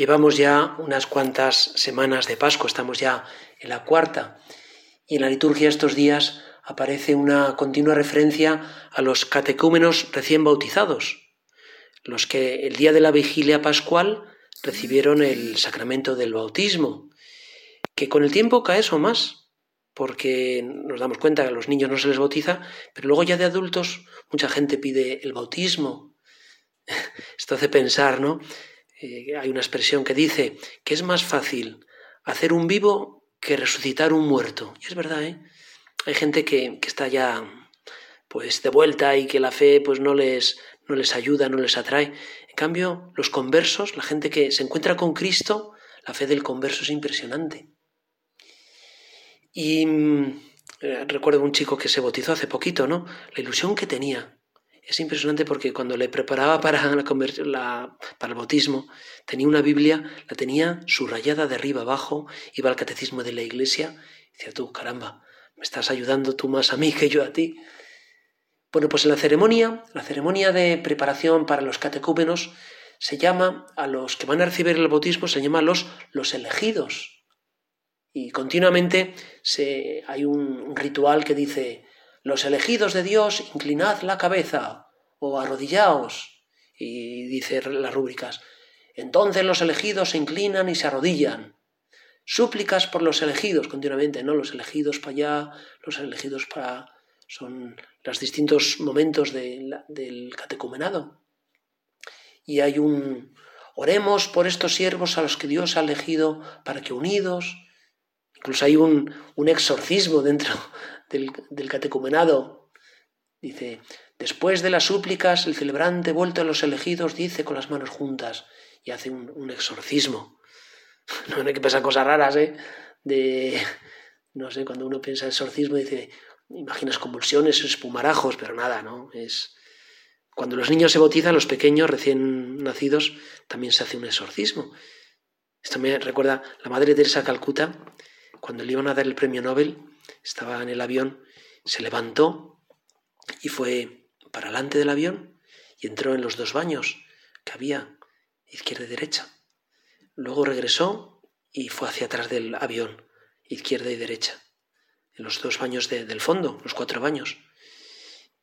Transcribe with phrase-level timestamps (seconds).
[0.00, 3.26] Llevamos ya unas cuantas semanas de Pascua, estamos ya
[3.58, 4.38] en la cuarta,
[5.06, 11.34] y en la liturgia estos días aparece una continua referencia a los catecúmenos recién bautizados,
[12.02, 14.24] los que el día de la vigilia pascual
[14.62, 17.10] recibieron el sacramento del bautismo,
[17.94, 19.50] que con el tiempo cae eso más,
[19.92, 22.62] porque nos damos cuenta que a los niños no se les bautiza,
[22.94, 26.16] pero luego ya de adultos mucha gente pide el bautismo.
[27.38, 28.40] Esto hace pensar, ¿no?
[29.00, 31.86] Eh, hay una expresión que dice que es más fácil
[32.24, 34.74] hacer un vivo que resucitar un muerto.
[34.80, 35.40] Y es verdad, ¿eh?
[36.06, 37.44] Hay gente que, que está ya
[38.28, 41.76] pues de vuelta y que la fe pues no les, no les ayuda, no les
[41.76, 42.04] atrae.
[42.04, 45.72] En cambio, los conversos, la gente que se encuentra con Cristo,
[46.06, 47.70] la fe del converso es impresionante.
[49.52, 50.42] Y mm,
[50.82, 53.04] eh, recuerdo un chico que se bautizó hace poquito, ¿no?
[53.34, 54.39] La ilusión que tenía.
[54.82, 58.88] Es impresionante porque cuando le preparaba para, la, para el bautismo,
[59.26, 63.94] tenía una Biblia, la tenía subrayada de arriba abajo, iba al catecismo de la iglesia,
[64.28, 65.22] y decía tú, caramba,
[65.56, 67.56] me estás ayudando tú más a mí que yo a ti.
[68.72, 72.52] Bueno, pues en la ceremonia, la ceremonia de preparación para los catecúmenos,
[72.98, 77.24] se llama a los que van a recibir el bautismo, se llama los, los elegidos.
[78.12, 81.84] Y continuamente se, hay un ritual que dice,
[82.22, 86.44] los elegidos de Dios, inclinad la cabeza o arrodillaos.
[86.78, 88.40] Y dice las rúbricas,
[88.94, 91.56] entonces los elegidos se inclinan y se arrodillan.
[92.24, 94.34] Súplicas por los elegidos continuamente, ¿no?
[94.34, 95.50] Los elegidos para allá,
[95.84, 96.86] los elegidos para...
[97.26, 101.22] son los distintos momentos del catecumenado.
[102.44, 103.34] Y hay un...
[103.74, 107.56] Oremos por estos siervos a los que Dios ha elegido para que unidos...
[108.36, 110.54] Incluso hay un, un exorcismo dentro
[111.10, 112.70] del, catecumenado.
[113.40, 113.80] Dice,
[114.18, 118.46] después de las súplicas, el celebrante, vuelto a los elegidos, dice con las manos juntas
[118.84, 120.38] y hace un, exorcismo.
[121.28, 122.56] No, hay que pensar cosas raras, ¿eh?
[123.02, 123.60] De,
[124.34, 126.10] no sé, cuando uno piensa en exorcismo, dice,
[126.48, 129.10] imaginas convulsiones, espumarajos, pero nada, ¿no?
[129.12, 129.56] Es,
[130.36, 133.14] cuando los niños se bautizan, los pequeños recién nacidos,
[133.48, 134.72] también se hace un exorcismo.
[135.62, 137.72] Esto me recuerda la madre Teresa Calcuta,
[138.40, 139.78] cuando le iban a dar el premio Nobel,
[140.22, 141.22] estaba en el avión,
[141.64, 142.62] se levantó
[143.42, 145.40] y fue para adelante del avión
[145.78, 146.96] y entró en los dos baños
[147.44, 147.98] que había,
[148.46, 149.28] izquierda y derecha.
[150.14, 151.22] Luego regresó
[151.52, 153.02] y fue hacia atrás del avión,
[153.44, 154.42] izquierda y derecha,
[155.14, 157.38] en los dos baños del fondo, los cuatro baños.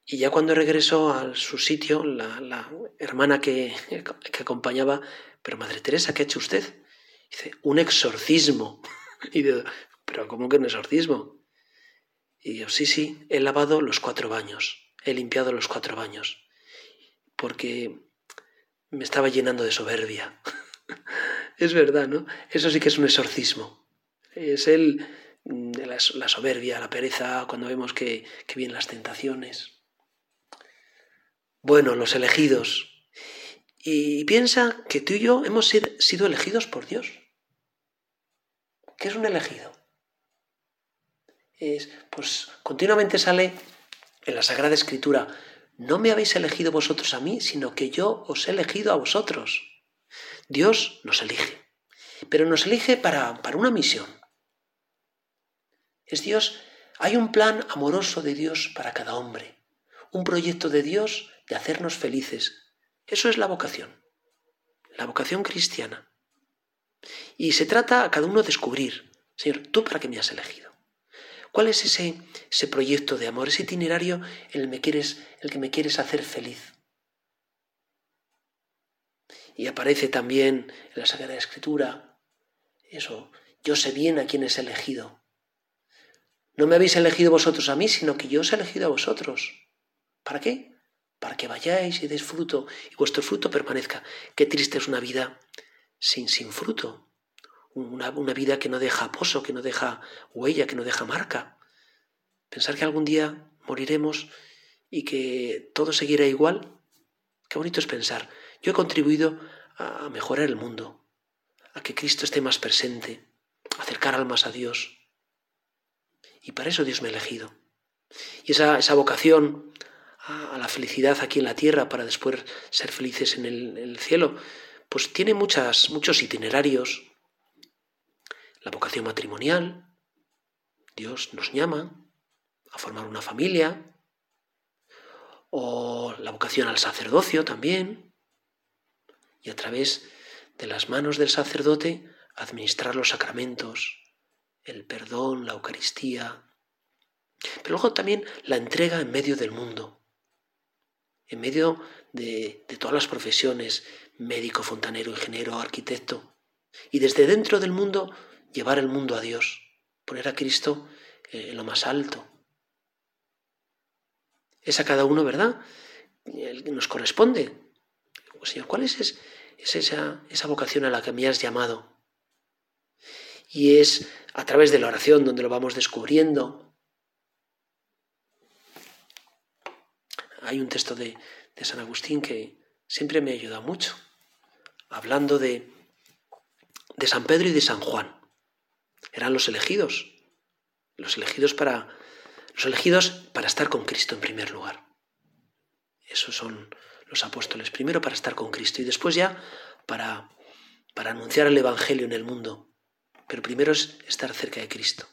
[0.06, 5.02] Y ya cuando regresó a su sitio, la, hermana que, que, acompañaba,
[5.44, 6.64] pero Madre Teresa, ¿qué ha hecho usted?
[7.30, 8.82] Dice, un exorcismo.
[10.06, 11.37] Pero ¿cómo que un exorcismo?
[12.48, 16.48] Y yo, sí, sí, he lavado los cuatro baños, he limpiado los cuatro baños,
[17.36, 18.00] porque
[18.90, 20.42] me estaba llenando de soberbia.
[21.58, 22.26] es verdad, ¿no?
[22.50, 23.86] Eso sí que es un exorcismo.
[24.32, 25.06] Es el,
[25.44, 29.82] mm, la, la soberbia, la pereza, cuando vemos que, que vienen las tentaciones.
[31.62, 33.10] Bueno, los elegidos.
[33.78, 37.12] Y piensa que tú y yo hemos sido elegidos por Dios.
[38.98, 39.74] ¿Qué es un elegido?
[41.58, 43.54] Es, pues continuamente sale
[44.26, 45.28] en la Sagrada Escritura,
[45.78, 49.62] no me habéis elegido vosotros a mí, sino que yo os he elegido a vosotros.
[50.48, 51.66] Dios nos elige,
[52.30, 54.08] pero nos elige para, para una misión.
[56.06, 56.60] Es Dios,
[57.00, 59.64] hay un plan amoroso de Dios para cada hombre,
[60.12, 62.74] un proyecto de Dios de hacernos felices.
[63.06, 64.04] Eso es la vocación,
[64.96, 66.12] la vocación cristiana.
[67.38, 70.67] Y se trata a cada uno descubrir, Señor, ¿tú para qué me has elegido?
[71.52, 72.22] ¿Cuál es ese,
[72.52, 74.22] ese proyecto de amor, ese itinerario
[74.52, 76.74] en el, me quieres, el que me quieres hacer feliz?
[79.56, 82.08] Y aparece también en la Sagrada Escritura
[82.90, 83.32] eso,
[83.64, 85.22] yo sé bien a quién es elegido.
[86.56, 89.68] No me habéis elegido vosotros a mí, sino que yo os he elegido a vosotros.
[90.24, 90.72] ¿Para qué?
[91.20, 94.04] Para que vayáis y deis fruto y vuestro fruto permanezca.
[94.36, 95.40] Qué triste es una vida
[96.00, 97.07] sin, sin fruto,
[97.74, 100.02] una, vida que no deja pozo, que no deja
[100.34, 101.58] huella, que no deja marca.
[102.50, 104.30] Pensar que algún día moriremos
[104.90, 106.80] y que todo seguirá igual,
[107.50, 108.30] qué bonito es pensar.
[108.62, 109.40] Yo he contribuido
[109.78, 111.06] a mejorar el mundo,
[111.74, 113.28] a que Cristo esté más presente,
[113.78, 114.98] a acercar almas a Dios.
[116.42, 117.54] Y para eso Dios me ha elegido.
[118.44, 119.74] Y esa, esa vocación
[120.20, 124.00] a, la felicidad aquí en la tierra para después ser felices en el, en el
[124.00, 124.36] cielo,
[124.90, 127.04] pues tiene muchas, muchos itinerarios,
[128.68, 129.88] la vocación matrimonial.
[130.94, 131.82] Dios nos llama
[132.70, 133.96] a formar una familia.
[135.50, 138.14] O la vocación al sacerdocio también.
[139.42, 140.10] Y a través
[140.58, 144.04] de las manos del sacerdote administrar los sacramentos,
[144.66, 146.44] el perdón, la Eucaristía,
[147.64, 150.04] pero luego también la entrega en medio del mundo,
[151.28, 151.82] en medio
[152.12, 153.86] de, todas las profesiones,
[154.18, 156.36] médico, fontanero, ingeniero, arquitecto,
[156.92, 158.14] y desde dentro del mundo
[158.54, 159.62] llevar el mundo a Dios,
[160.06, 160.88] poner a Cristo
[161.32, 162.26] en lo más alto.
[164.62, 165.62] Es a cada uno, ¿verdad?
[166.26, 167.56] Nos corresponde.
[168.44, 169.18] Señor, ¿cuál es,
[169.58, 171.86] es esa, vocación a la que me has llamado?
[173.50, 176.74] Y es a través de la oración donde lo vamos descubriendo.
[180.42, 181.18] Hay un texto de,
[181.62, 182.58] San Agustín que
[182.88, 183.96] siempre me ayuda mucho,
[184.90, 185.68] hablando de
[187.06, 188.17] San Pedro y de San Juan.
[189.18, 190.14] Eran los elegidos,
[190.96, 191.90] los elegidos para
[192.54, 194.86] los elegidos para estar con Cristo en primer lugar.
[196.08, 196.70] Esos son
[197.08, 199.44] los apóstoles, primero para estar con Cristo y después ya
[199.88, 200.30] para
[200.94, 202.72] para anunciar el evangelio en el mundo.
[203.28, 205.08] Pero primero es estar cerca de Cristo.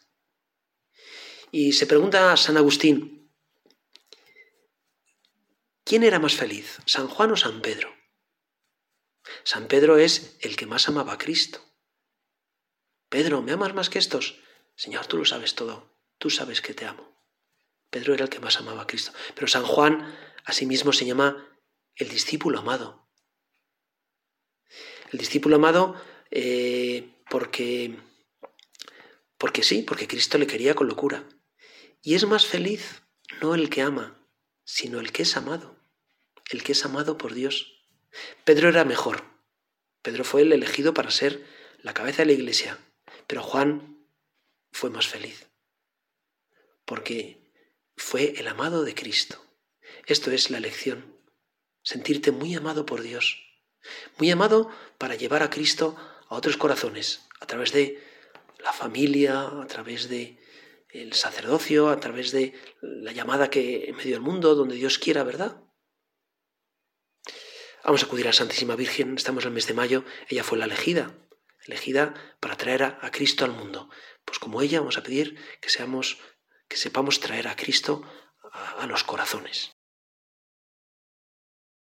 [1.51, 3.33] Y se pregunta a San Agustín,
[5.83, 7.91] ¿quién era más feliz, San Juan o San Pedro?
[9.45, 11.74] San Pedro es el que más amaba a Cristo.
[13.15, 14.41] Pedro, ¿me amas más que estos?
[14.75, 15.89] Señor, tú lo sabes todo,
[16.19, 17.17] tú sabes que te amo.
[17.89, 19.13] Pedro era el que más amaba a Cristo.
[19.37, 21.49] Pero San Juan asimismo se llama
[21.95, 23.09] el discípulo amado.
[25.13, 25.95] El discípulo amado
[26.33, 27.97] eh, porque,
[29.39, 31.23] porque sí, porque Cristo le quería con locura.
[32.03, 33.05] Y es más feliz
[33.41, 34.27] no el que ama,
[34.65, 35.79] sino el que es amado,
[36.51, 37.81] el que es amado por Dios.
[38.43, 39.23] Pedro era mejor.
[40.03, 41.47] Pedro fue el elegido para ser
[41.79, 42.81] la cabeza de la iglesia,
[43.27, 44.07] pero Juan
[44.73, 45.49] fue más feliz,
[46.85, 47.53] porque
[47.97, 49.41] fue el amado de Cristo.
[50.07, 51.19] Esto es la lección,
[51.83, 53.43] sentirte muy amado por Dios,
[54.19, 55.97] muy amado para llevar a Cristo
[56.29, 58.03] a otros corazones, a través de
[58.59, 60.39] la familia, a través de
[60.89, 65.25] el sacerdocio, a través de la llamada que en medio del mundo, donde Dios quiera,
[65.25, 65.61] ¿verdad?
[67.85, 70.57] Vamos a acudir a la Santísima Virgen, estamos en el mes de mayo, ella fue
[70.57, 71.15] la elegida,
[71.67, 73.91] elegida para traer a, Cristo al mundo.
[74.25, 76.19] Pues como ella vamos a pedir que seamos,
[76.69, 78.03] que sepamos traer a Cristo
[78.79, 79.74] a los corazones.